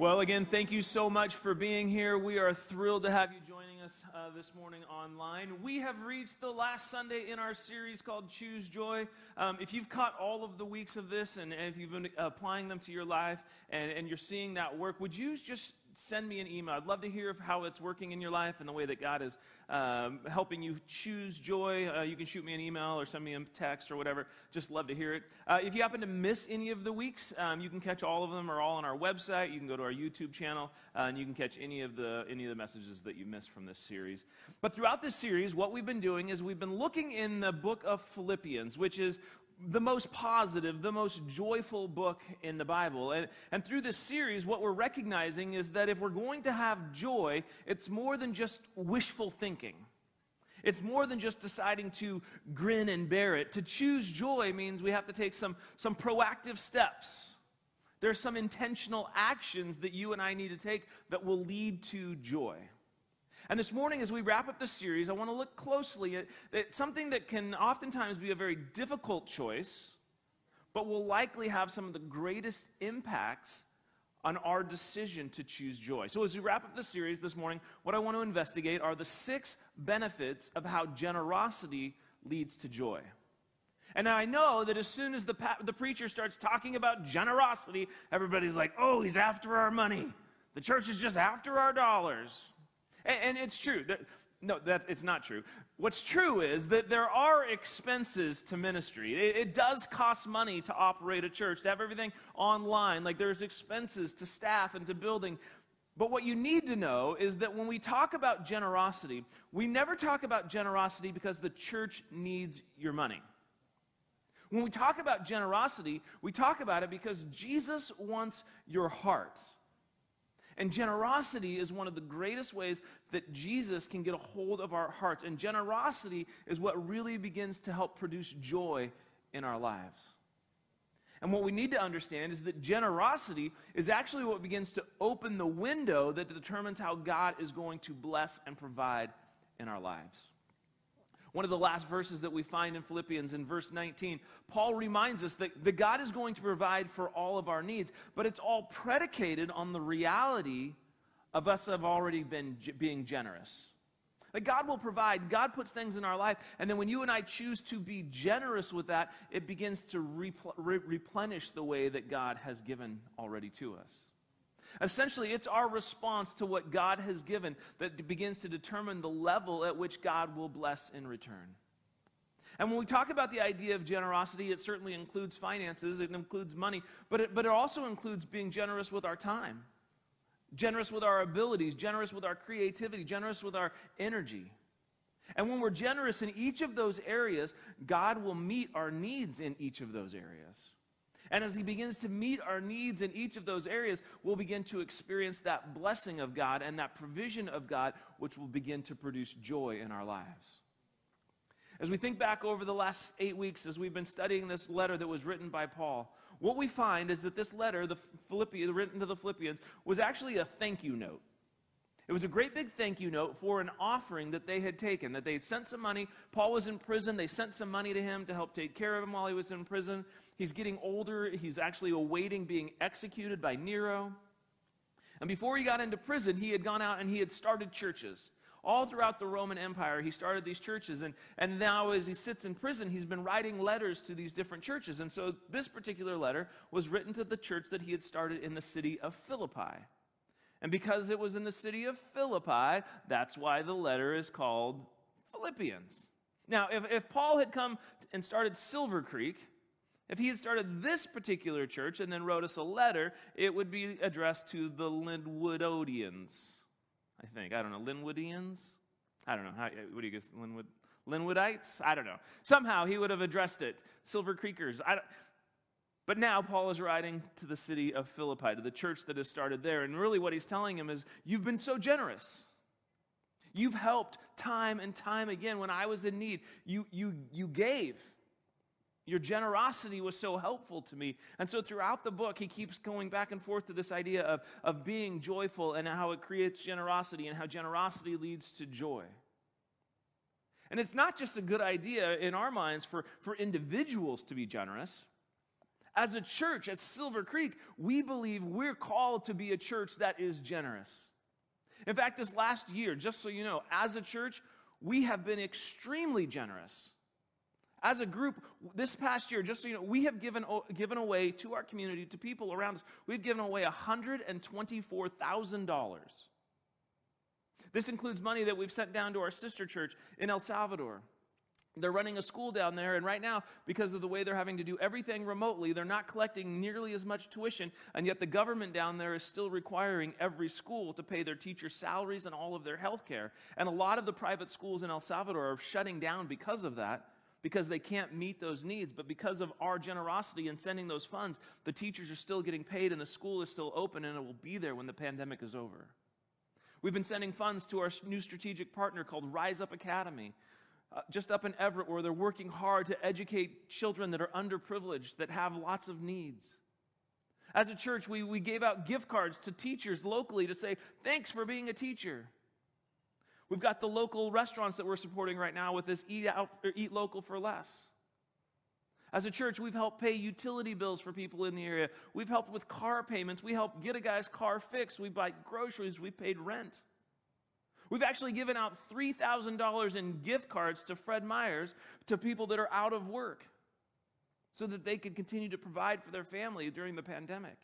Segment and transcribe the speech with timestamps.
[0.00, 2.16] Well, again, thank you so much for being here.
[2.16, 5.62] We are thrilled to have you joining us uh, this morning online.
[5.62, 9.08] We have reached the last Sunday in our series called Choose Joy.
[9.36, 12.08] Um, if you've caught all of the weeks of this and, and if you've been
[12.16, 16.28] applying them to your life and, and you're seeing that work, would you just send
[16.28, 16.74] me an email.
[16.74, 19.22] I'd love to hear how it's working in your life and the way that God
[19.22, 19.36] is
[19.68, 21.88] um, helping you choose joy.
[21.88, 24.26] Uh, you can shoot me an email or send me a text or whatever.
[24.50, 25.22] Just love to hear it.
[25.46, 28.24] Uh, if you happen to miss any of the weeks, um, you can catch all
[28.24, 28.50] of them.
[28.50, 29.52] Are all on our website.
[29.52, 32.24] You can go to our YouTube channel uh, and you can catch any of the
[32.28, 34.24] any of the messages that you missed from this series.
[34.60, 37.82] But throughout this series, what we've been doing is we've been looking in the book
[37.86, 39.18] of Philippians, which is
[39.68, 43.12] the most positive, the most joyful book in the Bible.
[43.12, 46.92] And, and through this series, what we're recognizing is that if we're going to have
[46.92, 49.74] joy, it's more than just wishful thinking.
[50.62, 52.22] It's more than just deciding to
[52.54, 53.52] grin and bear it.
[53.52, 57.34] To choose joy means we have to take some, some proactive steps.
[58.00, 62.16] There's some intentional actions that you and I need to take that will lead to
[62.16, 62.56] joy.
[63.50, 66.26] And this morning, as we wrap up the series, I want to look closely at,
[66.54, 69.90] at something that can oftentimes be a very difficult choice,
[70.72, 73.64] but will likely have some of the greatest impacts
[74.22, 76.06] on our decision to choose joy.
[76.06, 78.94] So, as we wrap up the series this morning, what I want to investigate are
[78.94, 83.00] the six benefits of how generosity leads to joy.
[83.96, 85.34] And I know that as soon as the,
[85.64, 90.06] the preacher starts talking about generosity, everybody's like, oh, he's after our money.
[90.54, 92.52] The church is just after our dollars.
[93.04, 93.84] And, and it's true.
[93.86, 94.00] That,
[94.42, 95.42] no, that, it's not true.
[95.76, 99.14] What's true is that there are expenses to ministry.
[99.14, 103.04] It, it, does cost money to operate a church, to have everything online.
[103.04, 105.38] Like there's expenses to staff and to building.
[105.96, 109.94] But what you need to know is that when we talk about generosity, we never
[109.94, 113.20] talk about generosity because the church needs your money.
[114.50, 119.38] When we talk about generosity, we talk about it because Jesus wants your heart.
[120.58, 124.74] And generosity is one of the greatest ways that Jesus can get a hold of
[124.74, 125.22] our hearts.
[125.22, 128.90] And generosity is what really begins to help produce joy
[129.32, 130.02] in our lives.
[131.22, 135.36] And what we need to understand is that generosity is actually what begins to open
[135.36, 139.10] the window that determines how God is going to bless and provide
[139.58, 140.18] in our lives.
[141.32, 145.22] One of the last verses that we find in Philippians in verse 19, Paul reminds
[145.22, 148.40] us that, that God is going to provide for all of our needs, but it's
[148.40, 150.74] all predicated on the reality
[151.32, 153.68] of us have already been being generous.
[154.32, 157.10] That God will provide, God puts things in our life, and then when you and
[157.10, 161.88] I choose to be generous with that, it begins to repl- re- replenish the way
[161.88, 163.92] that God has given already to us.
[164.80, 169.64] Essentially, it's our response to what God has given that begins to determine the level
[169.64, 171.54] at which God will bless in return.
[172.58, 176.54] And when we talk about the idea of generosity, it certainly includes finances, it includes
[176.54, 179.62] money, but it, but it also includes being generous with our time,
[180.54, 184.52] generous with our abilities, generous with our creativity, generous with our energy.
[185.36, 187.54] And when we're generous in each of those areas,
[187.86, 190.72] God will meet our needs in each of those areas.
[191.30, 194.64] And as He begins to meet our needs in each of those areas, we'll begin
[194.64, 198.94] to experience that blessing of God and that provision of God, which will begin to
[198.94, 200.60] produce joy in our lives.
[201.80, 204.98] As we think back over the last eight weeks, as we've been studying this letter
[204.98, 207.96] that was written by Paul, what we find is that this letter, the
[208.28, 211.22] Philippians, written to the Philippians, was actually a thank you note.
[212.10, 215.12] It was a great big thank you note for an offering that they had taken,
[215.12, 216.08] that they had sent some money.
[216.32, 217.16] Paul was in prison.
[217.16, 219.52] They sent some money to him to help take care of him while he was
[219.52, 220.04] in prison.
[220.36, 221.30] He's getting older.
[221.30, 224.12] He's actually awaiting being executed by Nero.
[225.20, 228.30] And before he got into prison, he had gone out and he had started churches.
[228.64, 231.02] All throughout the Roman Empire, he started these churches.
[231.02, 234.64] And, and now, as he sits in prison, he's been writing letters to these different
[234.64, 234.98] churches.
[234.98, 238.54] And so, this particular letter was written to the church that he had started in
[238.54, 239.78] the city of Philippi.
[240.62, 244.84] And because it was in the city of Philippi, that's why the letter is called
[245.32, 246.06] Philippians.
[246.48, 247.78] Now, if, if Paul had come
[248.12, 249.36] and started Silver Creek,
[250.08, 253.70] if he had started this particular church and then wrote us a letter, it would
[253.70, 256.56] be addressed to the Lynnwoodians.
[257.22, 257.54] I think.
[257.54, 257.80] I don't know.
[257.80, 258.76] Lynnwoodians?
[259.26, 259.52] I don't know.
[259.56, 260.28] How, uh, what do you guess?
[260.36, 260.64] Lynnwood?
[261.08, 261.80] Lynnwoodites?
[261.84, 262.16] I don't know.
[262.42, 263.76] Somehow he would have addressed it.
[264.02, 264.80] Silver Creekers.
[264.86, 265.04] I don't,
[266.06, 269.28] but now Paul is writing to the city of Philippi, to the church that has
[269.28, 269.82] started there.
[269.82, 272.42] And really, what he's telling him is, You've been so generous.
[273.52, 276.40] You've helped time and time again when I was in need.
[276.64, 277.96] You, you, you gave.
[279.06, 281.16] Your generosity was so helpful to me.
[281.38, 284.40] And so throughout the book, he keeps going back and forth to this idea of,
[284.62, 289.04] of being joyful and how it creates generosity and how generosity leads to joy.
[290.70, 294.46] And it's not just a good idea in our minds for, for individuals to be
[294.46, 295.04] generous.
[295.96, 300.20] As a church at Silver Creek, we believe we're called to be a church that
[300.20, 301.08] is generous.
[301.86, 304.42] In fact, this last year, just so you know, as a church,
[304.80, 306.90] we have been extremely generous.
[307.82, 308.42] As a group,
[308.74, 310.44] this past year, just so you know, we have given,
[310.76, 315.98] given away to our community, to people around us, we've given away $124,000.
[317.72, 321.00] This includes money that we've sent down to our sister church in El Salvador.
[321.76, 324.56] They're running a school down there, and right now, because of the way they're having
[324.58, 328.72] to do everything remotely, they're not collecting nearly as much tuition, and yet the government
[328.72, 332.64] down there is still requiring every school to pay their teachers' salaries and all of
[332.64, 333.32] their health care.
[333.56, 336.74] And a lot of the private schools in El Salvador are shutting down because of
[336.76, 337.06] that,
[337.40, 338.92] because they can't meet those needs.
[338.92, 342.90] But because of our generosity in sending those funds, the teachers are still getting paid,
[342.90, 345.54] and the school is still open, and it will be there when the pandemic is
[345.54, 345.86] over.
[346.82, 350.34] We've been sending funds to our new strategic partner called Rise Up Academy
[350.94, 355.16] uh, just up in Everett, where they're working hard to educate children that are underprivileged,
[355.16, 356.56] that have lots of needs.
[357.54, 361.30] As a church, we, we gave out gift cards to teachers locally to say, thanks
[361.30, 362.26] for being a teacher.
[363.48, 366.92] We've got the local restaurants that we're supporting right now with this Eat, out, eat
[366.92, 367.88] Local for Less.
[369.12, 371.88] As a church, we've helped pay utility bills for people in the area.
[372.14, 373.42] We've helped with car payments.
[373.42, 375.00] We helped get a guy's car fixed.
[375.00, 375.98] We buy groceries.
[375.98, 376.82] We paid rent.
[377.90, 381.74] We've actually given out $3,000 in gift cards to Fred Meyers
[382.06, 383.44] to people that are out of work
[384.52, 387.56] so that they could continue to provide for their family during the pandemic.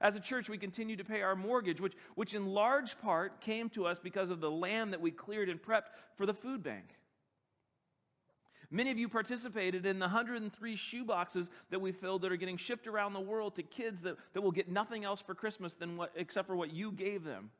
[0.00, 3.68] As a church, we continue to pay our mortgage, which, which in large part came
[3.70, 6.96] to us because of the land that we cleared and prepped for the food bank.
[8.70, 12.56] Many of you participated in the 103 shoe boxes that we filled that are getting
[12.56, 15.96] shipped around the world to kids that, that will get nothing else for Christmas than
[15.96, 17.50] what, except for what you gave them.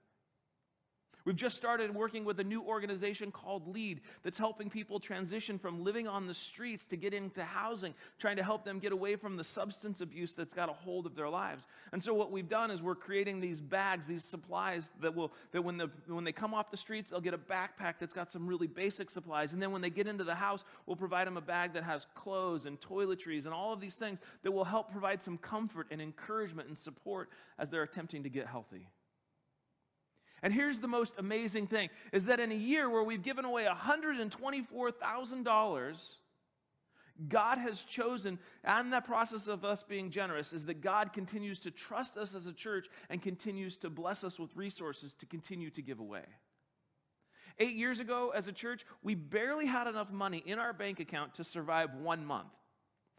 [1.24, 5.82] We've just started working with a new organization called LEAD that's helping people transition from
[5.82, 9.36] living on the streets to get into housing, trying to help them get away from
[9.36, 11.66] the substance abuse that's got a hold of their lives.
[11.92, 15.62] And so what we've done is we're creating these bags, these supplies that will that
[15.62, 18.46] when the when they come off the streets, they'll get a backpack that's got some
[18.46, 19.54] really basic supplies.
[19.54, 22.06] And then when they get into the house, we'll provide them a bag that has
[22.14, 26.02] clothes and toiletries and all of these things that will help provide some comfort and
[26.02, 28.88] encouragement and support as they're attempting to get healthy.
[30.44, 33.64] And here's the most amazing thing is that in a year where we've given away
[33.64, 36.14] $124,000,
[37.28, 41.70] God has chosen, and that process of us being generous is that God continues to
[41.70, 45.80] trust us as a church and continues to bless us with resources to continue to
[45.80, 46.26] give away.
[47.58, 51.32] Eight years ago, as a church, we barely had enough money in our bank account
[51.34, 52.52] to survive one month.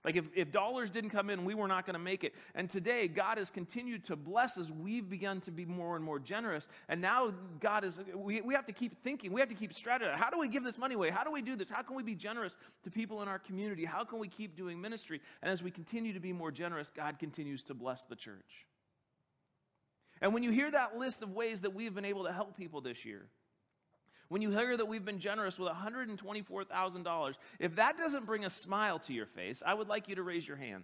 [0.06, 2.36] Like if, if dollars didn't come in, we were not going to make it.
[2.54, 4.70] And today, God has continued to bless us.
[4.70, 6.68] We've begun to be more and more generous.
[6.88, 9.34] And now God is, we, we have to keep thinking.
[9.34, 10.14] We have to keep strategizing.
[10.14, 11.10] How do we give this money away?
[11.10, 11.72] How do we do this?
[11.72, 13.84] How can we be generous to people in our community?
[13.84, 15.22] How can we keep doing ministry?
[15.42, 18.68] And as we continue to be more generous, God continues to bless the church.
[20.22, 22.80] And when you hear that list of ways that we've been able to help people
[22.80, 23.26] this year,
[24.28, 29.00] when you hear that we've been generous with $124,000, if that doesn't bring a smile
[29.00, 30.84] to your face, I would like you to raise your hand.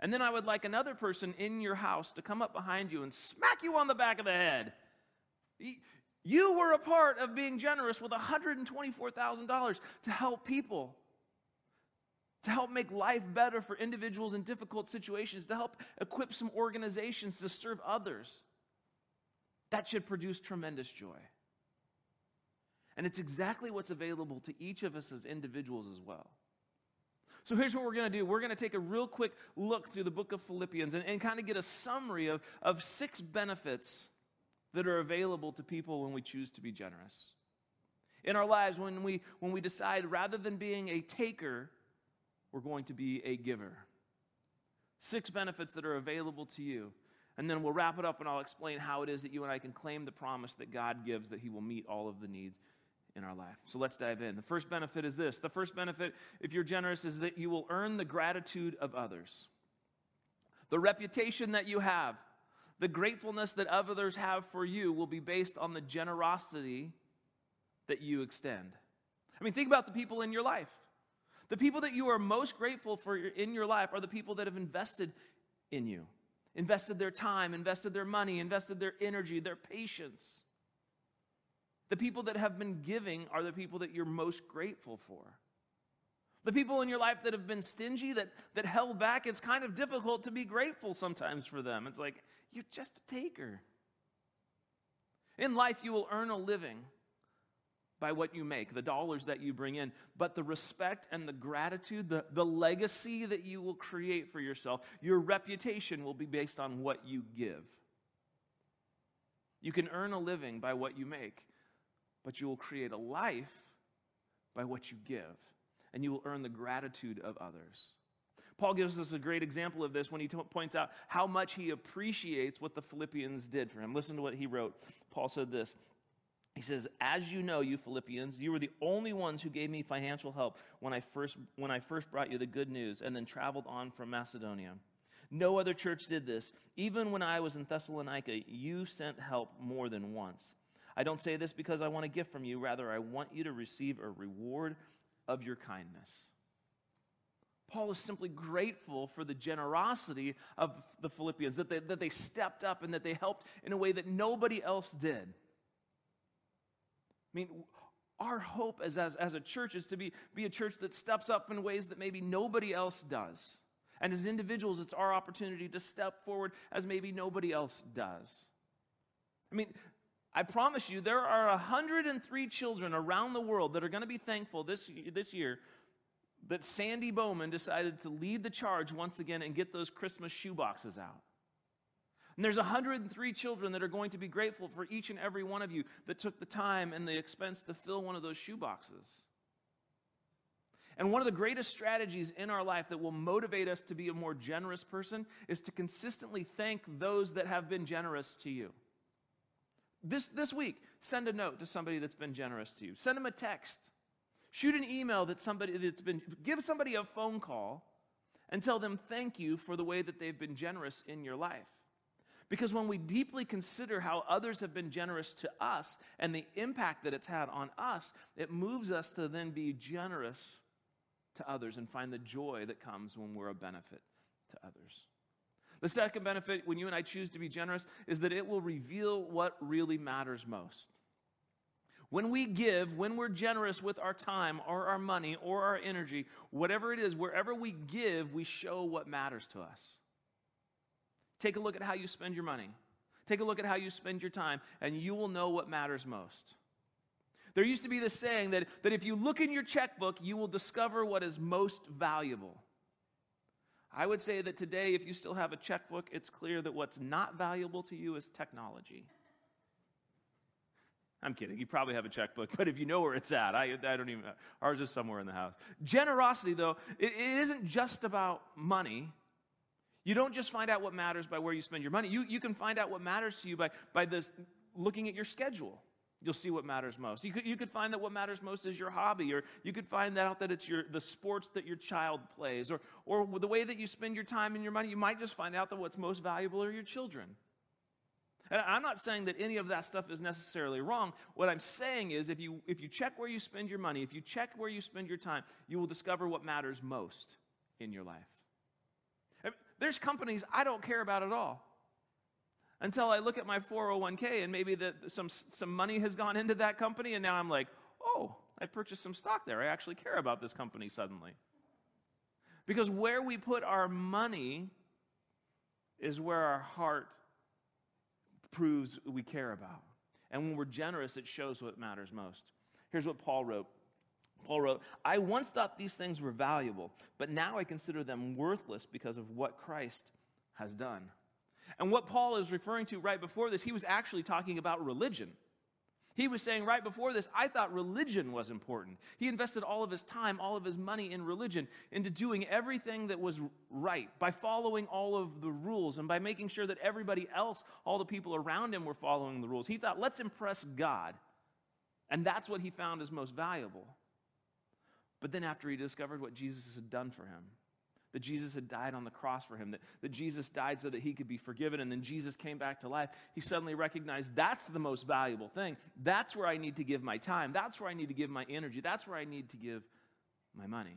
[0.00, 3.02] And then I would like another person in your house to come up behind you
[3.02, 4.72] and smack you on the back of the head.
[6.24, 10.96] You were a part of being generous with $124,000 to help people,
[12.44, 17.38] to help make life better for individuals in difficult situations, to help equip some organizations
[17.38, 18.42] to serve others.
[19.70, 21.18] That should produce tremendous joy.
[23.00, 26.26] And it's exactly what's available to each of us as individuals as well.
[27.44, 28.26] So here's what we're going to do.
[28.26, 31.18] We're going to take a real quick look through the book of Philippians and, and
[31.18, 34.10] kind of get a summary of, of six benefits
[34.74, 37.28] that are available to people when we choose to be generous.
[38.22, 41.70] In our lives, when we, when we decide rather than being a taker,
[42.52, 43.78] we're going to be a giver.
[44.98, 46.92] Six benefits that are available to you.
[47.38, 49.50] And then we'll wrap it up and I'll explain how it is that you and
[49.50, 52.28] I can claim the promise that God gives that He will meet all of the
[52.28, 52.58] needs
[53.16, 53.56] in our life.
[53.64, 54.36] So let's dive in.
[54.36, 57.66] The first benefit is this the first benefit, if you're generous, is that you will
[57.70, 59.48] earn the gratitude of others.
[60.70, 62.16] The reputation that you have,
[62.78, 66.92] the gratefulness that others have for you will be based on the generosity
[67.88, 68.76] that you extend.
[69.40, 70.68] I mean, think about the people in your life.
[71.48, 74.46] The people that you are most grateful for in your life are the people that
[74.46, 75.12] have invested
[75.72, 76.06] in you,
[76.54, 80.44] invested their time, invested their money, invested their energy, their patience.
[81.90, 85.22] The people that have been giving are the people that you're most grateful for.
[86.44, 89.62] The people in your life that have been stingy, that, that held back, it's kind
[89.62, 91.86] of difficult to be grateful sometimes for them.
[91.86, 93.60] It's like, you're just a taker.
[95.38, 96.78] In life, you will earn a living
[97.98, 101.32] by what you make, the dollars that you bring in, but the respect and the
[101.32, 106.58] gratitude, the, the legacy that you will create for yourself, your reputation will be based
[106.58, 107.64] on what you give.
[109.60, 111.42] You can earn a living by what you make,
[112.24, 113.50] but you will create a life
[114.54, 115.36] by what you give,
[115.92, 117.92] and you will earn the gratitude of others.
[118.58, 121.54] Paul gives us a great example of this when he t- points out how much
[121.54, 123.94] he appreciates what the Philippians did for him.
[123.94, 124.74] Listen to what he wrote.
[125.10, 125.74] Paul said this
[126.54, 129.82] he says, As you know, you Philippians, you were the only ones who gave me
[129.82, 133.24] financial help when I first, when I first brought you the good news and then
[133.24, 134.74] traveled on from Macedonia.
[135.30, 136.52] No other church did this.
[136.76, 140.54] Even when I was in Thessalonica, you sent help more than once.
[141.00, 142.58] I don't say this because I want a gift from you.
[142.58, 144.76] Rather, I want you to receive a reward
[145.26, 146.26] of your kindness.
[147.70, 152.64] Paul is simply grateful for the generosity of the Philippians, that they, that they stepped
[152.64, 155.26] up and that they helped in a way that nobody else did.
[157.32, 157.48] I mean,
[158.18, 161.30] our hope as, as, as a church is to be, be a church that steps
[161.30, 163.56] up in ways that maybe nobody else does.
[164.02, 168.44] And as individuals, it's our opportunity to step forward as maybe nobody else does.
[169.50, 169.72] I mean,
[170.34, 174.18] I promise you, there are 103 children around the world that are going to be
[174.18, 175.58] thankful this, this year
[176.48, 180.54] that Sandy Bowman decided to lead the charge once again and get those Christmas shoe
[180.54, 181.20] boxes out.
[182.36, 185.62] And there's 103 children that are going to be grateful for each and every one
[185.62, 188.56] of you that took the time and the expense to fill one of those shoe
[188.56, 189.06] boxes.
[190.96, 194.08] And one of the greatest strategies in our life that will motivate us to be
[194.08, 198.70] a more generous person is to consistently thank those that have been generous to you.
[200.02, 202.92] This, this week, send a note to somebody that's been generous to you.
[202.94, 203.78] Send them a text.
[204.50, 207.86] Shoot an email that somebody that's been, give somebody a phone call
[208.48, 211.66] and tell them thank you for the way that they've been generous in your life.
[212.48, 217.04] Because when we deeply consider how others have been generous to us and the impact
[217.04, 220.58] that it's had on us, it moves us to then be generous
[221.36, 224.02] to others and find the joy that comes when we're a benefit
[224.50, 225.04] to others.
[225.80, 228.60] The second benefit, when you and I choose to be generous, is that it will
[228.60, 230.88] reveal what really matters most.
[232.10, 236.26] When we give, when we're generous with our time or our money or our energy,
[236.50, 239.80] whatever it is, wherever we give, we show what matters to us.
[241.38, 242.68] Take a look at how you spend your money.
[243.26, 246.04] Take a look at how you spend your time, and you will know what matters
[246.04, 246.56] most.
[247.54, 250.36] There used to be this saying that, that if you look in your checkbook, you
[250.36, 252.56] will discover what is most valuable.
[253.96, 257.00] I would say that today, if you still have a checkbook, it's clear that what's
[257.00, 259.04] not valuable to you is technology.
[261.22, 261.58] I'm kidding.
[261.58, 264.08] You probably have a checkbook, but if you know where it's at, I, I don't
[264.08, 264.24] even,
[264.62, 265.54] ours is somewhere in the house.
[265.82, 269.08] Generosity, though, it, it isn't just about money.
[270.04, 272.08] You don't just find out what matters by where you spend your money.
[272.08, 274.30] You, you can find out what matters to you by, by this,
[274.74, 275.82] looking at your schedule.
[276.22, 277.24] You'll see what matters most.
[277.24, 279.86] You could, you could find that what matters most is your hobby, or you could
[279.86, 283.64] find out that it's your, the sports that your child plays, or, or the way
[283.64, 284.88] that you spend your time and your money.
[284.88, 287.36] You might just find out that what's most valuable are your children.
[288.50, 291.12] And I'm not saying that any of that stuff is necessarily wrong.
[291.34, 294.12] What I'm saying is if you, if you check where you spend your money, if
[294.12, 297.36] you check where you spend your time, you will discover what matters most
[297.78, 298.26] in your life.
[299.78, 301.64] There's companies I don't care about at all
[302.80, 306.54] until I look at my 401k and maybe that some, some money has gone into
[306.56, 307.68] that company, and now I'm like,
[308.02, 309.60] oh, I purchased some stock there.
[309.60, 311.32] I actually care about this company suddenly.
[312.66, 314.70] Because where we put our money
[315.98, 317.08] is where our heart
[318.50, 319.82] proves we care about.
[320.30, 322.52] And when we're generous, it shows what matters most.
[322.92, 323.66] Here's what Paul wrote
[324.46, 328.86] Paul wrote, I once thought these things were valuable, but now I consider them worthless
[328.86, 330.10] because of what Christ
[330.54, 331.02] has done.
[331.78, 335.30] And what Paul is referring to right before this, he was actually talking about religion.
[336.14, 338.98] He was saying right before this, I thought religion was important.
[339.18, 343.06] He invested all of his time, all of his money in religion, into doing everything
[343.06, 347.28] that was right, by following all of the rules, and by making sure that everybody
[347.34, 349.66] else, all the people around him, were following the rules.
[349.66, 351.14] He thought, let's impress God.
[352.10, 353.86] And that's what he found as most valuable.
[355.20, 357.44] But then, after he discovered what Jesus had done for him,
[358.12, 361.00] that Jesus had died on the cross for him, that, that Jesus died so that
[361.00, 364.66] he could be forgiven, and then Jesus came back to life, he suddenly recognized that's
[364.66, 365.76] the most valuable thing.
[366.02, 367.52] That's where I need to give my time.
[367.52, 368.80] That's where I need to give my energy.
[368.80, 369.82] That's where I need to give
[370.56, 370.96] my money.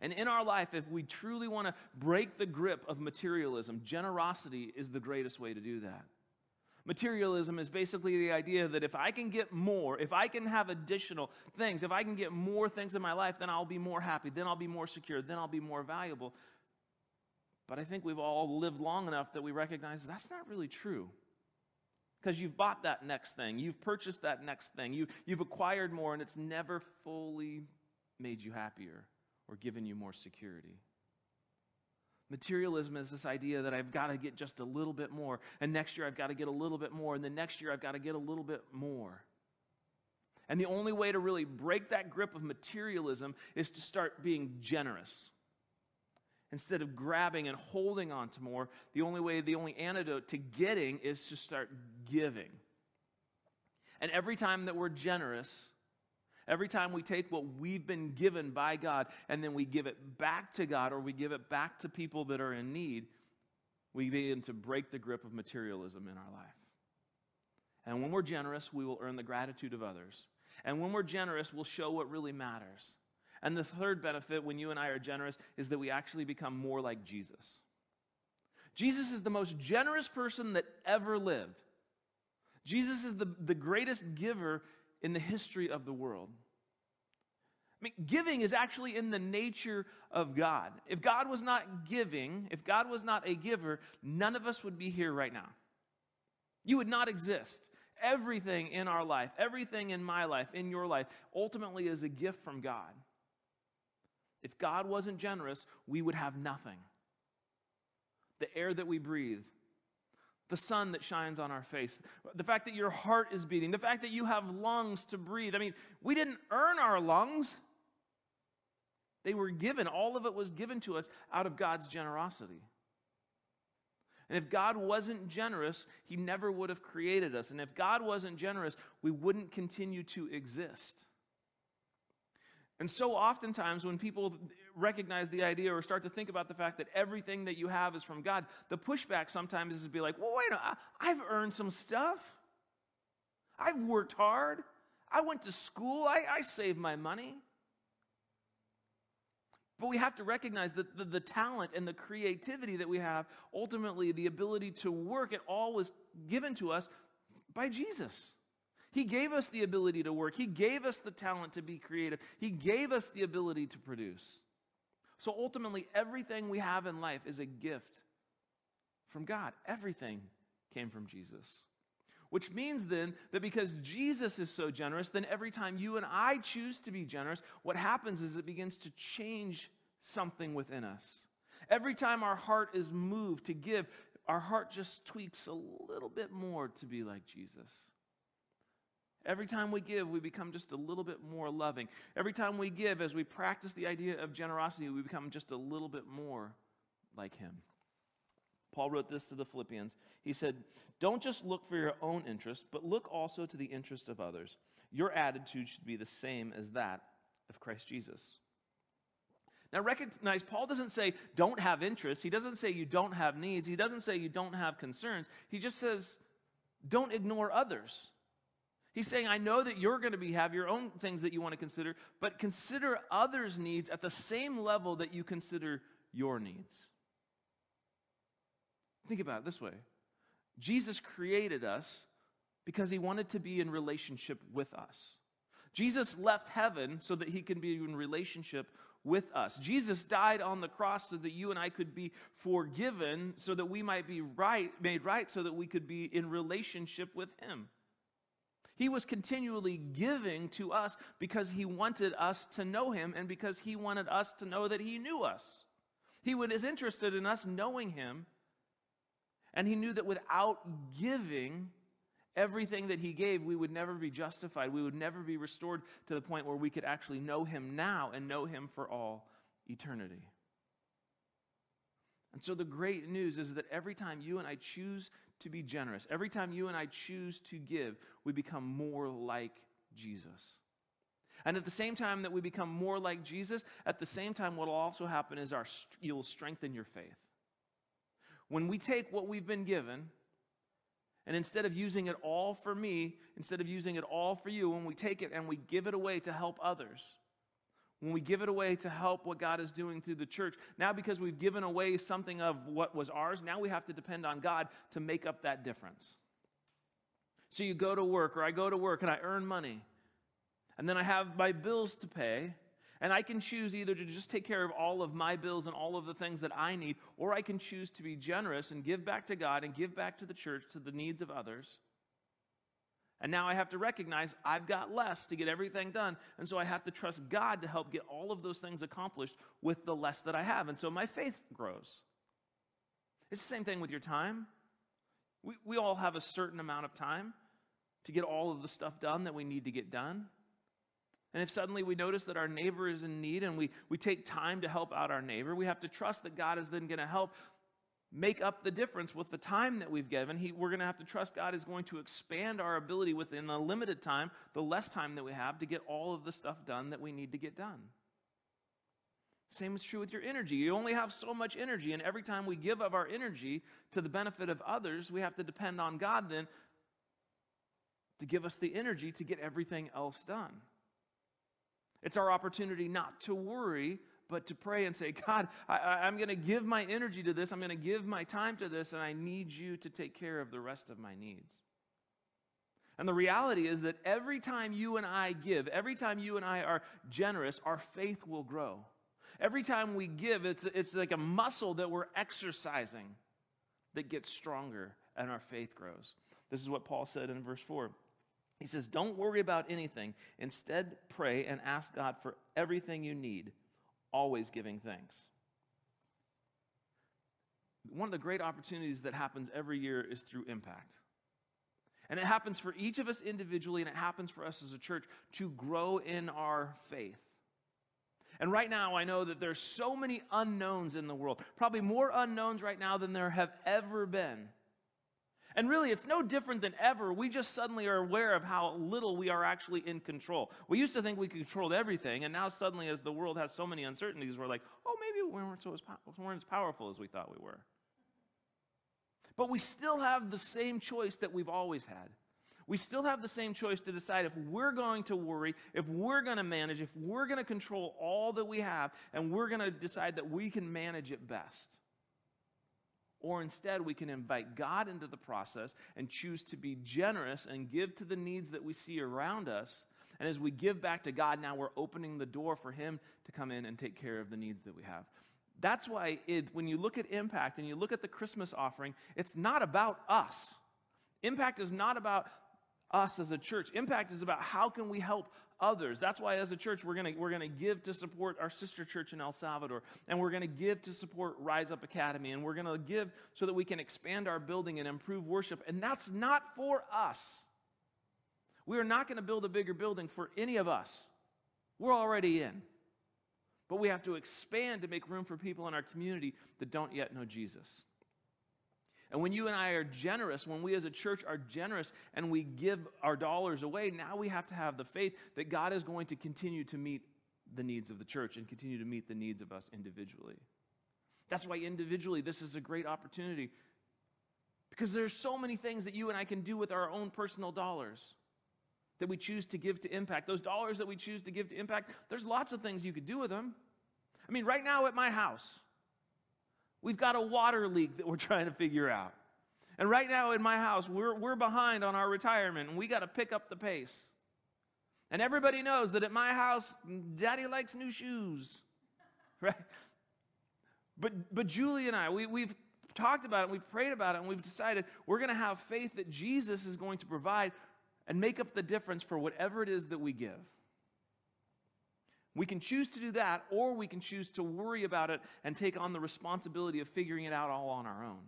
[0.00, 4.72] And in our life, if we truly want to break the grip of materialism, generosity
[4.76, 6.04] is the greatest way to do that.
[6.88, 10.70] Materialism is basically the idea that if I can get more, if I can have
[10.70, 14.00] additional things, if I can get more things in my life, then I'll be more
[14.00, 16.32] happy, then I'll be more secure, then I'll be more valuable.
[17.68, 21.10] But I think we've all lived long enough that we recognize that's not really true.
[22.20, 26.12] because you've bought that next thing, you've purchased that next thing, you, you've acquired more,
[26.12, 27.62] and it's never fully
[28.18, 29.04] made you happier
[29.46, 30.80] or given you more security.
[32.30, 35.72] Materialism is this idea that I've got to get just a little bit more, and
[35.72, 37.80] next year I've got to get a little bit more, and the next year I've
[37.80, 39.22] got to get a little bit more.
[40.48, 44.56] And the only way to really break that grip of materialism is to start being
[44.60, 45.30] generous.
[46.52, 50.38] Instead of grabbing and holding on to more, the only way, the only antidote to
[50.38, 51.70] getting is to start
[52.10, 52.48] giving.
[54.00, 55.70] And every time that we're generous,
[56.48, 60.18] every time we take what we've been given by God and then we give it
[60.18, 63.06] back to God or we give it back to people that are in need,
[63.94, 66.46] we begin to break the grip of materialism in our life.
[67.86, 70.26] And when we're generous, we will earn the gratitude of others.
[70.64, 72.96] And when we're generous, we'll show what really matters.
[73.42, 76.56] And the third benefit when you and I are generous is that we actually become
[76.56, 77.56] more like Jesus.
[78.74, 81.54] Jesus is the most generous person that ever lived.
[82.64, 84.62] Jesus is the, the greatest giver
[85.02, 86.30] in the history of the world.
[87.80, 90.72] I mean, giving is actually in the nature of God.
[90.88, 94.76] If God was not giving, if God was not a giver, none of us would
[94.76, 95.48] be here right now.
[96.64, 97.62] You would not exist.
[98.02, 102.42] Everything in our life, everything in my life, in your life, ultimately is a gift
[102.42, 102.92] from God.
[104.42, 106.78] If God wasn't generous, we would have nothing.
[108.40, 109.44] The air that we breathe,
[110.48, 111.98] the sun that shines on our face,
[112.34, 115.54] the fact that your heart is beating, the fact that you have lungs to breathe.
[115.54, 117.54] I mean, we didn't earn our lungs,
[119.24, 119.86] they were given.
[119.86, 122.62] All of it was given to us out of God's generosity.
[124.30, 127.50] And if God wasn't generous, He never would have created us.
[127.50, 131.04] And if God wasn't generous, we wouldn't continue to exist.
[132.80, 134.36] And so oftentimes, when people
[134.78, 137.96] recognize the idea or start to think about the fact that everything that you have
[137.96, 140.58] is from God, the pushback sometimes is to be like, well, wait,
[141.00, 142.18] I've earned some stuff.
[143.58, 144.60] I've worked hard.
[145.10, 146.04] I went to school.
[146.04, 147.34] I, I saved my money.
[149.80, 153.26] But we have to recognize that the, the, talent and the creativity that we have,
[153.54, 155.92] ultimately, the ability to work, it all was
[156.28, 156.88] given to us
[157.54, 158.32] by Jesus.
[158.90, 162.18] He gave us the ability to work, He gave us the talent to be creative,
[162.38, 164.38] He gave us the ability to produce.
[165.18, 168.02] So ultimately, everything we have in life is a gift
[169.08, 169.52] from God.
[169.66, 170.20] Everything
[170.72, 171.62] came from Jesus.
[172.30, 176.38] Which means then that because Jesus is so generous, then every time you and I
[176.38, 181.24] choose to be generous, what happens is it begins to change something within us.
[181.70, 183.88] Every time our heart is moved to give,
[184.26, 185.54] our heart just tweaks a
[185.88, 187.88] little bit more to be like Jesus.
[189.28, 191.86] Every time we give, we become just a little bit more loving.
[192.16, 195.56] Every time we give, as we practice the idea of generosity, we become just a
[195.56, 196.54] little bit more
[197.14, 197.52] like Him.
[198.74, 199.96] Paul wrote this to the Philippians.
[200.24, 200.56] He said,
[200.98, 204.56] Don't just look for your own interest, but look also to the interest of others.
[204.90, 207.02] Your attitude should be the same as that
[207.50, 208.38] of Christ Jesus.
[209.74, 212.24] Now, recognize Paul doesn't say don't have interests.
[212.24, 213.66] He doesn't say you don't have needs.
[213.66, 215.26] He doesn't say you don't have concerns.
[215.50, 216.16] He just says
[216.88, 218.06] don't ignore others.
[218.94, 221.40] He's saying, I know that you're going to be have your own things that you
[221.40, 226.40] want to consider, but consider others' needs at the same level that you consider your
[226.40, 226.88] needs.
[229.06, 229.72] Think about it this way
[230.58, 232.06] Jesus created us
[232.64, 235.16] because he wanted to be in relationship with us.
[235.72, 238.66] Jesus left heaven so that he can be in relationship
[239.04, 239.56] with us.
[239.58, 243.66] Jesus died on the cross so that you and I could be forgiven, so that
[243.66, 247.68] we might be right, made right, so that we could be in relationship with him.
[248.78, 253.58] He was continually giving to us because he wanted us to know him and because
[253.58, 255.64] he wanted us to know that he knew us.
[256.22, 258.26] He was interested in us knowing him,
[259.52, 260.60] and he knew that without
[261.00, 261.70] giving
[262.36, 264.72] everything that he gave, we would never be justified.
[264.72, 268.12] We would never be restored to the point where we could actually know him now
[268.14, 269.28] and know him for all
[269.66, 270.22] eternity.
[272.32, 275.10] And so the great news is that every time you and I choose
[275.40, 276.06] to be generous.
[276.10, 279.62] Every time you and I choose to give, we become more like
[279.94, 280.58] Jesus.
[281.44, 284.56] And at the same time that we become more like Jesus, at the same time,
[284.56, 285.66] what will also happen is our,
[286.00, 287.16] you will strengthen your faith.
[288.48, 290.10] When we take what we've been given,
[291.26, 294.70] and instead of using it all for me, instead of using it all for you,
[294.70, 297.04] when we take it and we give it away to help others,
[298.00, 300.54] when we give it away to help what God is doing through the church.
[300.78, 304.24] Now, because we've given away something of what was ours, now we have to depend
[304.24, 306.14] on God to make up that difference.
[307.50, 309.82] So you go to work, or I go to work and I earn money,
[310.76, 312.54] and then I have my bills to pay.
[313.00, 315.74] And I can choose either to just take care of all of my bills and
[315.74, 318.84] all of the things that I need, or I can choose to be generous and
[318.84, 321.78] give back to God and give back to the church, to the needs of others.
[323.20, 326.16] And now I have to recognize I've got less to get everything done.
[326.38, 329.36] And so I have to trust God to help get all of those things accomplished
[329.60, 330.68] with the less that I have.
[330.68, 332.00] And so my faith grows.
[333.32, 334.46] It's the same thing with your time.
[335.42, 337.34] We, we all have a certain amount of time
[338.04, 340.26] to get all of the stuff done that we need to get done.
[341.34, 344.24] And if suddenly we notice that our neighbor is in need and we, we take
[344.24, 346.98] time to help out our neighbor, we have to trust that God is then going
[346.98, 347.34] to help
[348.12, 350.38] make up the difference with the time that we've given.
[350.38, 353.46] He, we're going to have to trust God is going to expand our ability within
[353.46, 356.64] the limited time, the less time that we have, to get all of the stuff
[356.66, 357.80] done that we need to get done.
[359.50, 360.56] Same is true with your energy.
[360.56, 364.00] You only have so much energy, and every time we give of our energy to
[364.00, 366.46] the benefit of others, we have to depend on God then
[368.18, 370.52] to give us the energy to get everything else done.
[372.02, 376.28] It's our opportunity not to worry, but to pray and say, God, I, am going
[376.28, 377.52] to give my energy to this.
[377.52, 380.40] I'm going to give my time to this, and I need you to take care
[380.40, 381.62] of the rest of my needs.
[382.98, 386.44] And the reality is that every time you and I give, every time you and
[386.44, 388.80] I are generous, our faith will grow.
[389.40, 393.14] Every time we give, it's, it's like a muscle that we're exercising
[393.94, 396.14] that gets stronger and our faith grows.
[396.50, 397.90] This is what Paul said in verse 4.
[398.58, 400.14] He says, Don't worry about anything.
[400.38, 403.52] Instead, pray and ask God for everything you need,
[404.12, 405.16] always giving thanks.
[407.90, 410.98] One of the great opportunities that happens every year is through impact.
[412.10, 414.78] And it happens for each of us individually, and it happens for us as a
[414.78, 417.18] church to grow in our faith.
[418.40, 422.10] And right now, I know that there's so many unknowns in the world, probably more
[422.14, 424.48] unknowns right now than there have ever been.
[425.56, 427.12] And really, it's no different than ever.
[427.12, 430.50] We just suddenly are aware of how little we are actually in control.
[430.68, 433.66] We used to think we controlled everything, and now suddenly, as the world has so
[433.66, 435.80] many uncertainties, we're like, oh, maybe we weren't, so as,
[436.16, 437.58] we weren't as powerful as we thought we were.
[439.36, 442.08] But we still have the same choice that we've always had.
[442.66, 446.20] We still have the same choice to decide if we're going to worry, if we're
[446.20, 449.60] going to manage, if we're going to control all that we have, and we're going
[449.60, 451.78] to decide that we can manage it best.
[453.20, 457.70] Or instead, we can invite God into the process and choose to be generous and
[457.70, 459.84] give to the needs that we see around us.
[460.20, 463.32] And as we give back to God, now we're opening the door for Him to
[463.32, 465.04] come in and take care of the needs that we have.
[465.60, 468.94] That's why it, when you look at impact and you look at the Christmas offering,
[469.16, 470.54] it's not about us.
[471.22, 472.26] Impact is not about
[472.90, 473.70] us as a church.
[473.74, 475.26] Impact is about how can we help
[475.60, 475.98] others.
[475.98, 479.12] That's why, as a church, we're going we're gonna give to support our sister church
[479.12, 482.54] in El Salvador, and we're going to give to support Rise Up Academy, and we're
[482.54, 485.62] going to give so that we can expand our building and improve worship.
[485.66, 487.38] And that's not for us.
[488.66, 491.02] We are not going to build a bigger building for any of us.
[491.78, 492.62] We're already in.
[493.68, 496.94] But we have to expand to make room for people in our community that don't
[496.94, 497.86] yet know Jesus.
[499.10, 502.30] And when you and I are generous, when we as a church are generous and
[502.30, 505.82] we give our dollars away, now we have to have the faith that God is
[505.82, 507.02] going to continue to meet
[507.54, 510.36] the needs of the church and continue to meet the needs of us individually.
[511.30, 513.50] That's why individually this is a great opportunity
[514.70, 517.50] because there's so many things that you and I can do with our own personal
[517.50, 518.14] dollars
[519.00, 520.26] that we choose to give to impact.
[520.26, 523.06] Those dollars that we choose to give to impact, there's lots of things you could
[523.06, 523.54] do with them.
[524.28, 525.60] I mean, right now at my house,
[526.82, 529.14] We've got a water leak that we're trying to figure out.
[529.78, 533.00] And right now in my house, we're, we're behind on our retirement and we got
[533.00, 534.08] to pick up the pace.
[535.10, 536.74] And everybody knows that at my house,
[537.16, 538.60] daddy likes new shoes,
[539.40, 539.54] right?
[540.98, 542.54] But, but Julie and I, we, we've
[542.94, 545.96] talked about it, we've prayed about it, and we've decided we're going to have faith
[545.96, 547.52] that Jesus is going to provide
[548.08, 550.40] and make up the difference for whatever it is that we give.
[552.38, 555.56] We can choose to do that, or we can choose to worry about it and
[555.56, 558.20] take on the responsibility of figuring it out all on our own.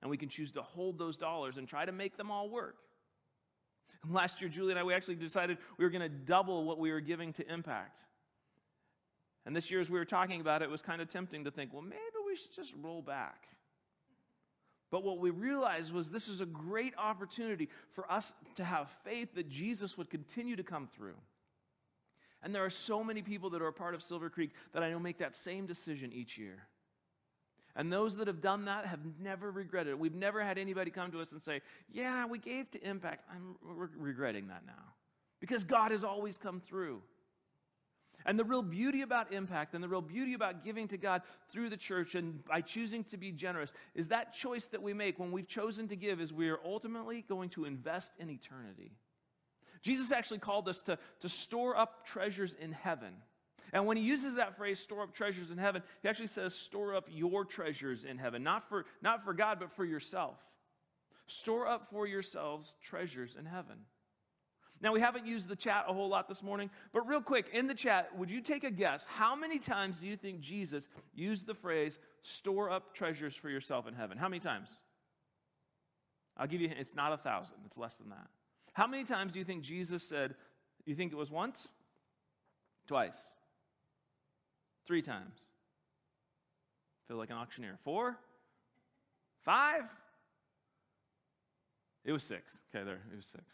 [0.00, 2.76] And we can choose to hold those dollars and try to make them all work.
[4.08, 6.92] Last year, Julie and I, we actually decided we were going to double what we
[6.92, 7.98] were giving to Impact.
[9.46, 11.50] And this year, as we were talking about it, it was kind of tempting to
[11.50, 13.48] think, well, maybe we should just roll back.
[14.92, 19.34] But what we realized was this is a great opportunity for us to have faith
[19.34, 21.16] that Jesus would continue to come through.
[22.44, 24.90] And there are so many people that are a part of Silver Creek that I
[24.90, 26.68] know make that same decision each year.
[27.74, 29.98] And those that have done that have never regretted it.
[29.98, 33.24] We've never had anybody come to us and say, Yeah, we gave to Impact.
[33.34, 34.92] I'm re- regretting that now.
[35.40, 37.02] Because God has always come through.
[38.26, 41.68] And the real beauty about impact and the real beauty about giving to God through
[41.68, 45.30] the church and by choosing to be generous is that choice that we make when
[45.30, 48.92] we've chosen to give is we are ultimately going to invest in eternity.
[49.84, 53.12] Jesus actually called us to, to store up treasures in heaven.
[53.72, 56.94] And when he uses that phrase, store up treasures in heaven, he actually says, store
[56.94, 58.42] up your treasures in heaven.
[58.42, 60.38] Not for, not for God, but for yourself.
[61.26, 63.76] Store up for yourselves treasures in heaven.
[64.80, 67.66] Now, we haven't used the chat a whole lot this morning, but real quick, in
[67.66, 69.04] the chat, would you take a guess?
[69.04, 73.86] How many times do you think Jesus used the phrase, store up treasures for yourself
[73.86, 74.16] in heaven?
[74.16, 74.70] How many times?
[76.38, 78.28] I'll give you, it's not a thousand, it's less than that.
[78.74, 80.34] How many times do you think Jesus said,
[80.84, 81.68] you think it was once?
[82.86, 83.16] Twice?
[84.86, 85.40] Three times?
[87.08, 87.78] Feel like an auctioneer.
[87.82, 88.18] Four?
[89.42, 89.84] Five?
[92.04, 92.58] It was six.
[92.74, 93.44] Okay, there, it was six.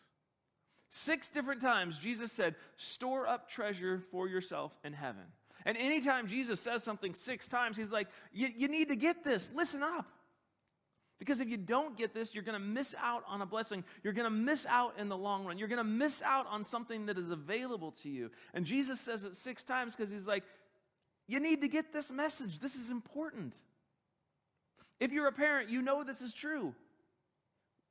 [0.89, 5.23] Six different times Jesus said, store up treasure for yourself in heaven.
[5.65, 9.51] And anytime Jesus says something six times, he's like, you need to get this.
[9.55, 10.07] Listen up.
[11.21, 13.85] Because if you don't get this, you're going to miss out on a blessing.
[14.03, 15.59] You're going to miss out in the long run.
[15.59, 18.31] You're going to miss out on something that is available to you.
[18.55, 20.45] And Jesus says it six times because he's like,
[21.29, 22.59] you need to get this message.
[22.59, 23.55] This is important.
[24.99, 26.75] If you're a parent, you know this is true.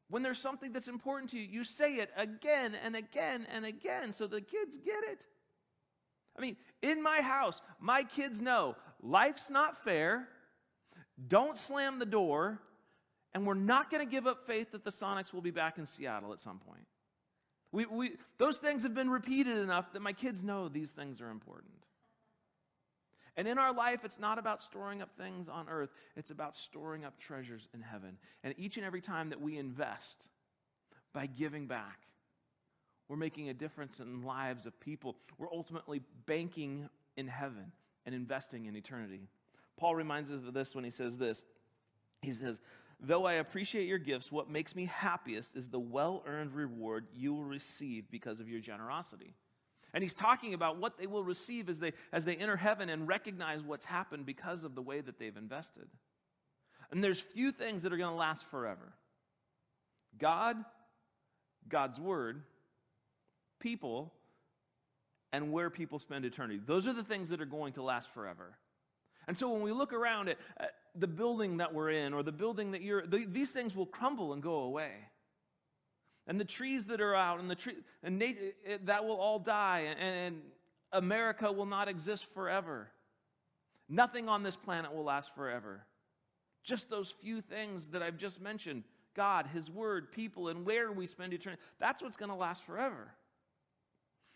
[0.09, 4.11] When there's something that's important to you, you say it again and again and again
[4.11, 5.27] so the kids get it.
[6.35, 10.27] I mean, in my house, my kids know life's not fair.
[11.27, 12.59] Don't slam the door.
[13.33, 15.85] And we're not going to give up faith that the Sonics will be back in
[15.85, 16.85] Seattle at some point.
[17.71, 21.29] We, we, those things have been repeated enough that my kids know these things are
[21.29, 21.73] important.
[23.37, 27.05] And in our life, it's not about storing up things on earth, it's about storing
[27.05, 28.17] up treasures in heaven.
[28.43, 30.27] And each and every time that we invest
[31.13, 31.99] by giving back,
[33.07, 35.15] we're making a difference in lives of people.
[35.37, 37.71] We're ultimately banking in heaven
[38.05, 39.21] and investing in eternity.
[39.77, 41.45] Paul reminds us of this when he says this.
[42.21, 42.59] He says,
[43.01, 47.33] Though I appreciate your gifts, what makes me happiest is the well earned reward you
[47.33, 49.35] will receive because of your generosity.
[49.93, 53.07] And he's talking about what they will receive as they, as they enter heaven and
[53.07, 55.87] recognize what's happened because of the way that they've invested.
[56.91, 58.93] And there's few things that are going to last forever
[60.17, 60.57] God,
[61.67, 62.41] God's word,
[63.59, 64.13] people,
[65.31, 66.59] and where people spend eternity.
[66.63, 68.57] Those are the things that are going to last forever.
[69.29, 72.31] And so when we look around at, at the building that we're in or the
[72.31, 74.89] building that you're, the, these things will crumble and go away.
[76.25, 78.53] And the trees that are out and the tree and nature,
[78.85, 80.41] that will all die and, and
[80.91, 82.89] america will not exist forever.
[83.87, 85.85] Nothing on this planet will last forever.
[86.63, 88.83] Just those few things that i've just mentioned.
[89.15, 91.61] God his word people and where we spend eternity.
[91.79, 93.13] That's what's going to last forever.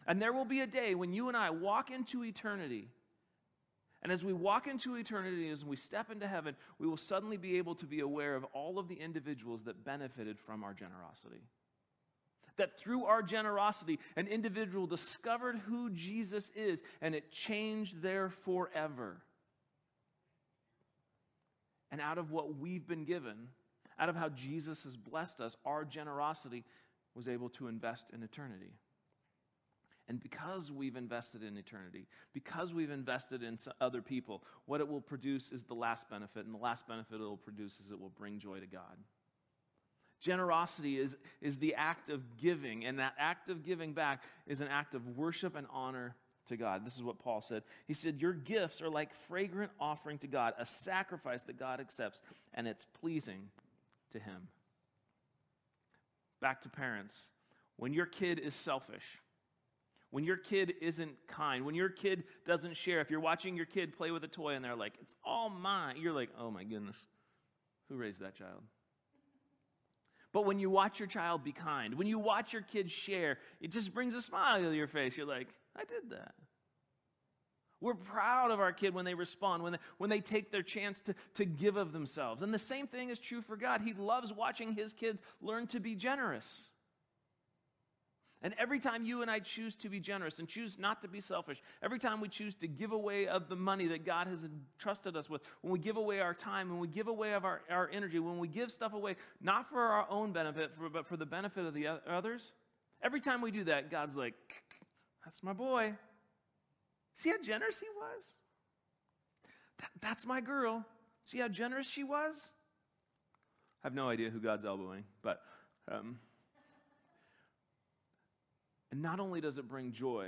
[0.05, 2.89] And there will be a day when you and i walk into eternity
[4.03, 7.57] and as we walk into eternity, as we step into heaven, we will suddenly be
[7.57, 11.41] able to be aware of all of the individuals that benefited from our generosity.
[12.57, 19.21] That through our generosity, an individual discovered who Jesus is and it changed their forever.
[21.89, 23.47] And out of what we've been given,
[23.97, 26.65] out of how Jesus has blessed us, our generosity
[27.15, 28.73] was able to invest in eternity.
[30.09, 35.01] And because we've invested in eternity, because we've invested in other people, what it will
[35.01, 36.45] produce is the last benefit.
[36.45, 38.97] And the last benefit it will produce is it will bring joy to God.
[40.19, 44.69] Generosity is, is the act of giving, and that act of giving back is an
[44.69, 46.15] act of worship and honor
[46.47, 46.85] to God.
[46.85, 47.63] This is what Paul said.
[47.87, 52.21] He said, Your gifts are like fragrant offering to God, a sacrifice that God accepts,
[52.53, 53.49] and it's pleasing
[54.11, 54.47] to Him.
[56.41, 57.29] Back to parents.
[57.77, 59.19] When your kid is selfish,
[60.13, 63.97] when your kid isn't kind, when your kid doesn't share, if you're watching your kid
[63.97, 67.07] play with a toy and they're like, it's all mine, you're like, oh my goodness,
[67.89, 68.61] who raised that child?
[70.31, 73.71] But when you watch your child be kind, when you watch your kids share, it
[73.71, 75.17] just brings a smile to your face.
[75.17, 76.35] You're like, I did that.
[77.81, 81.01] We're proud of our kid when they respond, when they, when they take their chance
[81.01, 82.43] to, to give of themselves.
[82.43, 83.81] And the same thing is true for God.
[83.81, 86.65] He loves watching his kids learn to be generous.
[88.43, 91.21] And every time you and I choose to be generous and choose not to be
[91.21, 95.15] selfish, every time we choose to give away of the money that God has entrusted
[95.15, 97.89] us with, when we give away our time, when we give away of our, our
[97.93, 101.25] energy, when we give stuff away, not for our own benefit, for, but for the
[101.25, 102.51] benefit of the others,
[103.01, 104.35] every time we do that, God's like,
[105.23, 105.93] that's my boy.
[107.13, 108.25] See how generous he was?
[109.79, 110.85] That, that's my girl.
[111.23, 112.51] See how generous she was?
[113.83, 115.41] I have no idea who God's elbowing, but
[115.89, 116.17] um,
[118.93, 120.27] and not only does it bring joy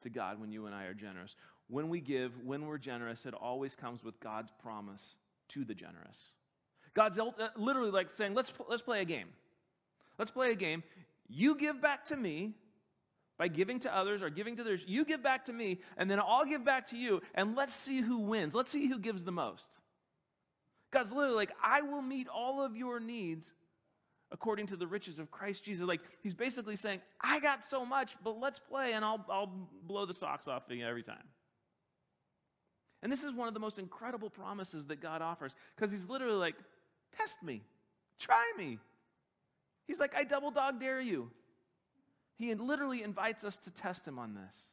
[0.00, 1.36] to God when you and I are generous,
[1.68, 5.14] when we give, when we're generous, it always comes with God's promise
[5.50, 6.32] to the generous.
[6.92, 9.28] God's uh, literally like saying, let's, let's play a game.
[10.18, 10.82] Let's play a game.
[11.28, 12.54] You give back to me
[13.38, 14.84] by giving to others or giving to others.
[14.88, 18.00] You give back to me, and then I'll give back to you, and let's see
[18.00, 18.56] who wins.
[18.56, 19.78] Let's see who gives the most.
[20.90, 23.52] God's literally like, I will meet all of your needs
[24.32, 25.86] according to the riches of Christ Jesus.
[25.86, 30.06] Like he's basically saying, I got so much, but let's play and I'll, I'll blow
[30.06, 31.24] the socks off you every time.
[33.02, 36.36] And this is one of the most incredible promises that God offers because he's literally
[36.36, 36.54] like,
[37.16, 37.62] test me,
[38.18, 38.78] try me.
[39.86, 41.30] He's like, I double dog dare you.
[42.36, 44.66] He literally invites us to test him on this.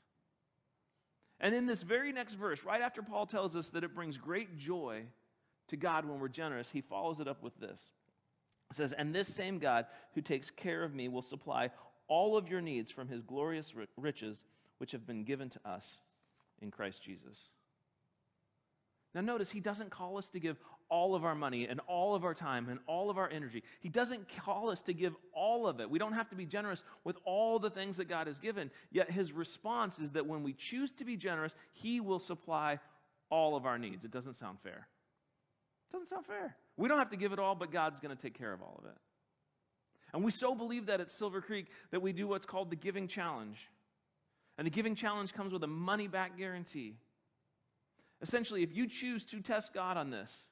[1.40, 4.58] And in this very next verse, right after Paul tells us that it brings great
[4.58, 5.04] joy
[5.68, 7.92] to God when we're generous, he follows it up with this.
[8.72, 11.72] It says, And this same God who takes care of me will supply
[12.08, 14.44] all of your needs from his glorious riches,
[14.78, 16.00] which have been given to us
[16.62, 17.50] in Christ Jesus.
[19.14, 20.58] Now, notice he doesn't call us to give
[20.90, 23.64] all of our money and all of our time and all of our energy.
[23.80, 25.90] He doesn't call us to give all of it.
[25.90, 28.70] We don't have to be generous with all the things that God has given.
[28.92, 32.80] Yet his response is that when we choose to be generous, he will supply
[33.30, 34.06] all of our needs.
[34.06, 34.88] It doesn't sound fair.
[35.90, 36.56] It doesn't sound fair.
[36.78, 38.80] We don't have to give it all, but God's going to take care of all
[38.80, 38.96] of it.
[40.14, 43.08] And we so believe that at Silver Creek that we do what's called the Giving
[43.08, 43.58] Challenge.
[44.58, 46.96] And the Giving Challenge comes with a money back guarantee.
[48.22, 50.48] Essentially, if you choose to test God on this,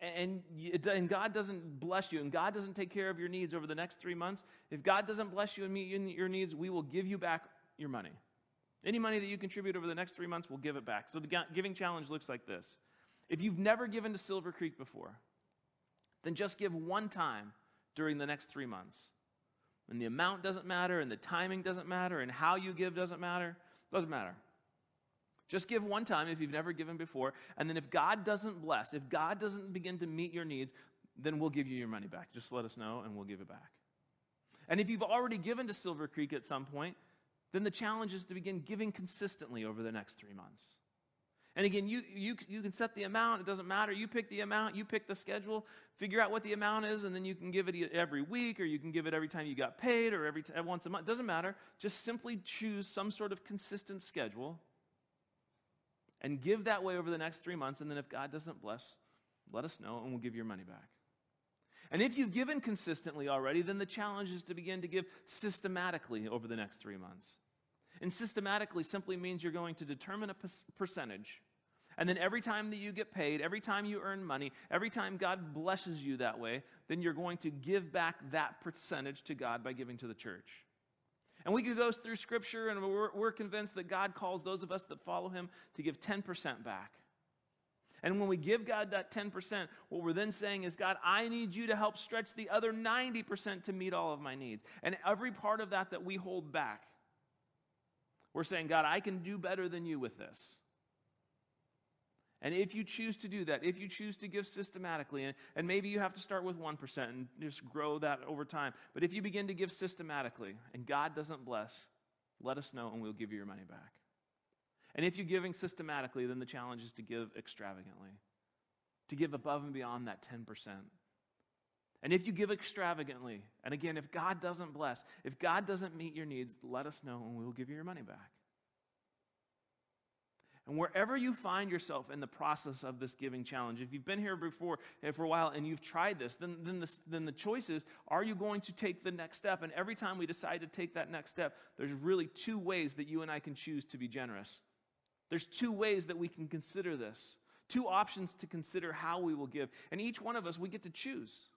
[0.00, 0.42] and,
[0.86, 3.74] and God doesn't bless you, and God doesn't take care of your needs over the
[3.74, 7.06] next three months, if God doesn't bless you and meet your needs, we will give
[7.06, 7.44] you back
[7.78, 8.10] your money.
[8.84, 11.08] Any money that you contribute over the next three months, we'll give it back.
[11.08, 12.76] So the giving challenge looks like this.
[13.32, 15.18] If you've never given to Silver Creek before,
[16.22, 17.52] then just give one time
[17.96, 19.06] during the next three months.
[19.90, 23.20] And the amount doesn't matter, and the timing doesn't matter, and how you give doesn't
[23.20, 23.56] matter.
[23.90, 24.34] Doesn't matter.
[25.48, 27.32] Just give one time if you've never given before.
[27.56, 30.74] And then if God doesn't bless, if God doesn't begin to meet your needs,
[31.18, 32.32] then we'll give you your money back.
[32.32, 33.70] Just let us know and we'll give it back.
[34.68, 36.96] And if you've already given to Silver Creek at some point,
[37.52, 40.62] then the challenge is to begin giving consistently over the next three months.
[41.54, 43.42] And again, you, you, you can set the amount.
[43.42, 43.92] It doesn't matter.
[43.92, 47.14] You pick the amount, you pick the schedule, figure out what the amount is, and
[47.14, 49.54] then you can give it every week, or you can give it every time you
[49.54, 51.06] got paid, or every t- once a month.
[51.06, 51.54] It doesn't matter.
[51.78, 54.60] Just simply choose some sort of consistent schedule
[56.22, 57.82] and give that way over the next three months.
[57.82, 58.96] And then if God doesn't bless,
[59.52, 60.88] let us know and we'll give your money back.
[61.90, 66.26] And if you've given consistently already, then the challenge is to begin to give systematically
[66.26, 67.36] over the next three months.
[68.02, 70.36] And systematically simply means you're going to determine a
[70.76, 71.40] percentage.
[71.96, 75.16] And then every time that you get paid, every time you earn money, every time
[75.16, 79.62] God blesses you that way, then you're going to give back that percentage to God
[79.62, 80.64] by giving to the church.
[81.44, 84.72] And we could go through scripture and we're, we're convinced that God calls those of
[84.72, 86.92] us that follow him to give 10% back.
[88.02, 91.54] And when we give God that 10%, what we're then saying is, God, I need
[91.54, 94.64] you to help stretch the other 90% to meet all of my needs.
[94.82, 96.82] And every part of that that we hold back,
[98.34, 100.56] we're saying, God, I can do better than you with this.
[102.42, 105.66] And if you choose to do that, if you choose to give systematically, and, and
[105.66, 109.12] maybe you have to start with 1% and just grow that over time, but if
[109.14, 111.86] you begin to give systematically and God doesn't bless,
[112.42, 113.92] let us know and we'll give you your money back.
[114.96, 118.10] And if you're giving systematically, then the challenge is to give extravagantly,
[119.08, 120.68] to give above and beyond that 10%.
[122.02, 126.16] And if you give extravagantly, and again, if God doesn't bless, if God doesn't meet
[126.16, 128.30] your needs, let us know and we'll give you your money back.
[130.68, 134.20] And wherever you find yourself in the process of this giving challenge, if you've been
[134.20, 137.32] here before eh, for a while and you've tried this, then, then, this, then the
[137.32, 139.62] choice is are you going to take the next step?
[139.62, 143.08] And every time we decide to take that next step, there's really two ways that
[143.08, 144.60] you and I can choose to be generous.
[145.30, 147.36] There's two ways that we can consider this,
[147.68, 149.68] two options to consider how we will give.
[149.90, 151.48] And each one of us, we get to choose.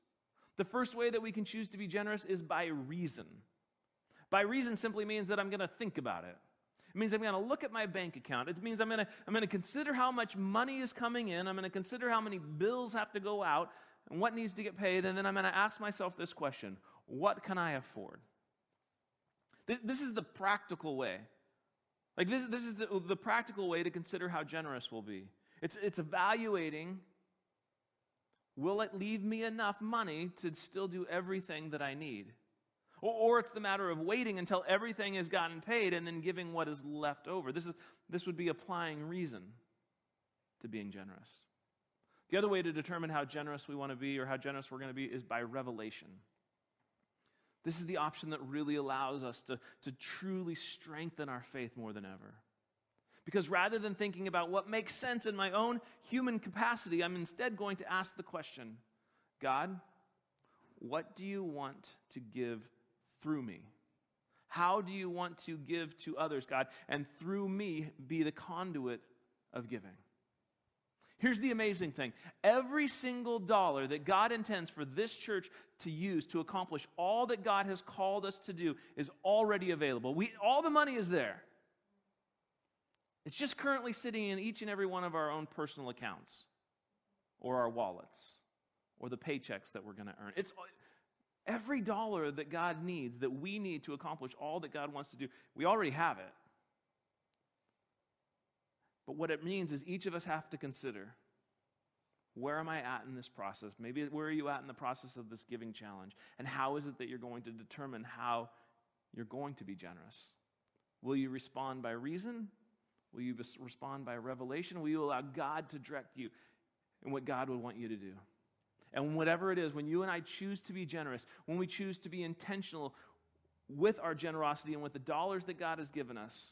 [0.57, 3.25] The first way that we can choose to be generous is by reason.
[4.29, 6.35] By reason simply means that I'm going to think about it.
[6.89, 8.47] It means I'm going to look at my bank account.
[8.47, 11.47] It means I'm going to, I'm going to consider how much money is coming in.
[11.47, 13.69] I'm going to consider how many bills have to go out
[14.09, 15.05] and what needs to get paid.
[15.05, 18.21] And then I'm going to ask myself this question What can I afford?
[19.67, 21.17] This, this is the practical way.
[22.17, 25.27] Like, this, this is the, the practical way to consider how generous we'll be.
[25.61, 26.99] It's, it's evaluating
[28.55, 32.33] will it leave me enough money to still do everything that I need?
[33.01, 36.67] Or, it's the matter of waiting until everything has gotten paid and then giving what
[36.67, 37.51] is left over.
[37.51, 37.73] This, is,
[38.09, 39.43] this would be applying reason
[40.61, 41.29] to being generous.
[42.29, 44.79] The other way to determine how generous we want to be or how generous we're
[44.79, 46.07] going to be is by revelation.
[47.63, 51.93] This is the option that really allows us to, to truly strengthen our faith more
[51.93, 52.33] than ever.
[53.25, 57.57] Because rather than thinking about what makes sense in my own human capacity, I'm instead
[57.57, 58.77] going to ask the question
[59.41, 59.79] God,
[60.79, 62.61] what do you want to give
[63.21, 63.61] through me?
[64.47, 66.67] How do you want to give to others, God?
[66.87, 69.01] And through me, be the conduit
[69.51, 69.91] of giving.
[71.17, 72.13] Here's the amazing thing
[72.43, 75.49] every single dollar that God intends for this church
[75.79, 80.13] to use to accomplish all that God has called us to do is already available.
[80.13, 81.41] We, all the money is there.
[83.25, 86.43] It's just currently sitting in each and every one of our own personal accounts
[87.39, 88.37] or our wallets
[88.99, 90.31] or the paychecks that we're going to earn.
[90.35, 90.53] It's
[91.47, 95.17] every dollar that God needs, that we need to accomplish all that God wants to
[95.17, 96.33] do, we already have it.
[99.07, 101.15] But what it means is each of us have to consider
[102.33, 103.73] where am I at in this process?
[103.79, 106.15] Maybe where are you at in the process of this giving challenge?
[106.37, 108.49] And how is it that you're going to determine how
[109.15, 110.33] you're going to be generous?
[111.01, 112.49] Will you respond by reason?
[113.15, 114.81] Will you respond by revelation?
[114.81, 116.29] Will you allow God to direct you
[117.05, 118.11] in what God would want you to do?
[118.93, 121.99] And whatever it is, when you and I choose to be generous, when we choose
[121.99, 122.93] to be intentional
[123.69, 126.51] with our generosity and with the dollars that God has given us,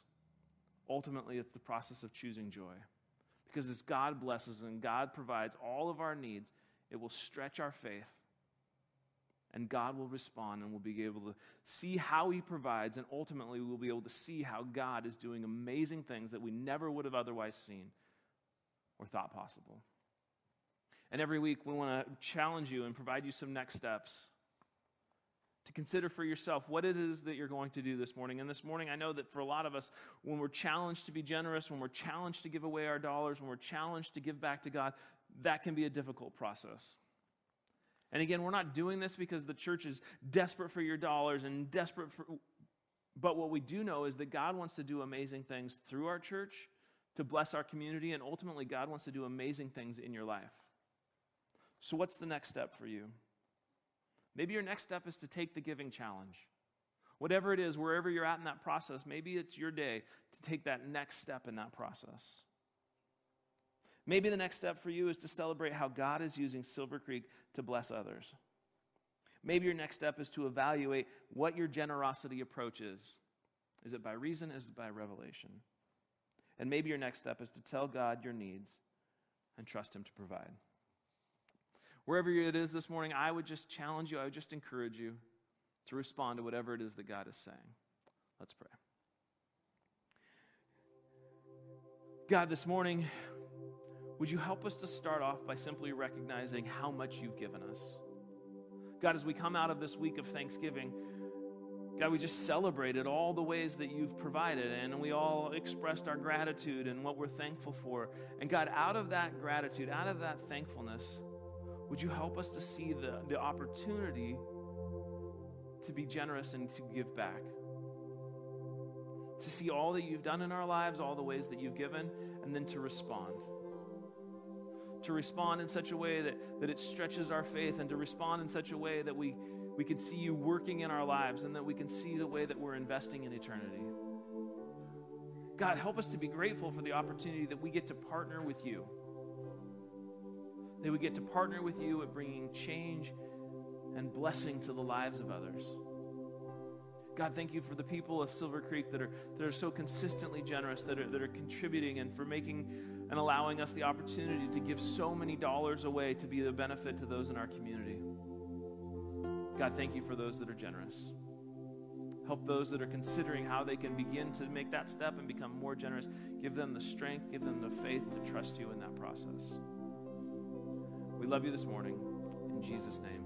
[0.90, 2.76] ultimately it's the process of choosing joy.
[3.48, 6.54] Because as God blesses and God provides all of our needs,
[6.92, 8.08] it will stretch our faith.
[9.54, 12.98] And God will respond and we'll be able to see how He provides.
[12.98, 16.52] And ultimately, we'll be able to see how God is doing amazing things that we
[16.52, 17.92] never would have otherwise seen
[19.00, 19.80] or thought possible.
[21.12, 24.28] And every week, we want to challenge you and provide you some next steps
[25.66, 28.40] to consider for yourself what it is that you're going to do this morning.
[28.40, 29.92] And this morning, I know that for a lot of us,
[30.24, 33.50] when we're challenged to be generous, when we're challenged to give away our dollars, when
[33.50, 34.94] we're challenged to give back to God,
[35.42, 36.96] that can be a difficult process.
[38.14, 40.00] And again, we're not doing this because the church is
[40.30, 42.26] desperate for your dollars and desperate for.
[43.20, 46.20] But what we do know is that God wants to do amazing things through our
[46.20, 46.70] church
[47.16, 50.52] to bless our community, and ultimately, God wants to do amazing things in your life.
[51.80, 53.06] So, what's the next step for you?
[54.36, 56.48] Maybe your next step is to take the giving challenge.
[57.20, 60.04] Whatever it is, wherever you're at in that process, maybe it's your day
[60.34, 62.43] to take that next step in that process.
[64.06, 67.24] Maybe the next step for you is to celebrate how God is using Silver Creek
[67.54, 68.34] to bless others.
[69.44, 73.18] Maybe your next step is to evaluate what your generosity approach is.
[73.86, 74.52] Is it by reason?
[74.52, 75.50] Is it by revelation?
[76.60, 78.80] And maybe your next step is to tell God your needs
[79.58, 80.52] and trust Him to provide.
[82.06, 85.16] Wherever it is this morning, I would just challenge you, I would just encourage you
[85.88, 87.58] to respond to whatever it is that God is saying.
[88.40, 88.68] Let's pray.
[92.30, 93.06] God, this morning,
[94.24, 97.82] would you help us to start off by simply recognizing how much you've given us?
[99.02, 100.94] God, as we come out of this week of Thanksgiving,
[102.00, 106.16] God, we just celebrated all the ways that you've provided, and we all expressed our
[106.16, 108.12] gratitude and what we're thankful for.
[108.40, 111.20] And God, out of that gratitude, out of that thankfulness,
[111.90, 114.38] would you help us to see the, the opportunity
[115.86, 117.44] to be generous and to give back?
[119.42, 122.10] To see all that you've done in our lives, all the ways that you've given,
[122.46, 123.34] and then to respond.
[125.04, 128.42] To respond in such a way that, that it stretches our faith, and to respond
[128.42, 129.36] in such a way that we,
[129.78, 132.46] we can see you working in our lives, and that we can see the way
[132.46, 133.84] that we're investing in eternity.
[135.58, 138.66] God, help us to be grateful for the opportunity that we get to partner with
[138.66, 138.86] you
[140.84, 143.14] that we get to partner with you at bringing change
[143.96, 145.64] and blessing to the lives of others.
[147.16, 150.42] God, thank you for the people of Silver Creek that are, that are so consistently
[150.42, 152.68] generous, that are, that are contributing, and for making
[153.10, 156.98] and allowing us the opportunity to give so many dollars away to be the benefit
[156.98, 157.98] to those in our community.
[159.60, 160.96] God, thank you for those that are generous.
[162.26, 165.60] Help those that are considering how they can begin to make that step and become
[165.60, 166.08] more generous.
[166.42, 169.60] Give them the strength, give them the faith to trust you in that process.
[171.20, 172.00] We love you this morning.
[172.50, 173.24] In Jesus' name.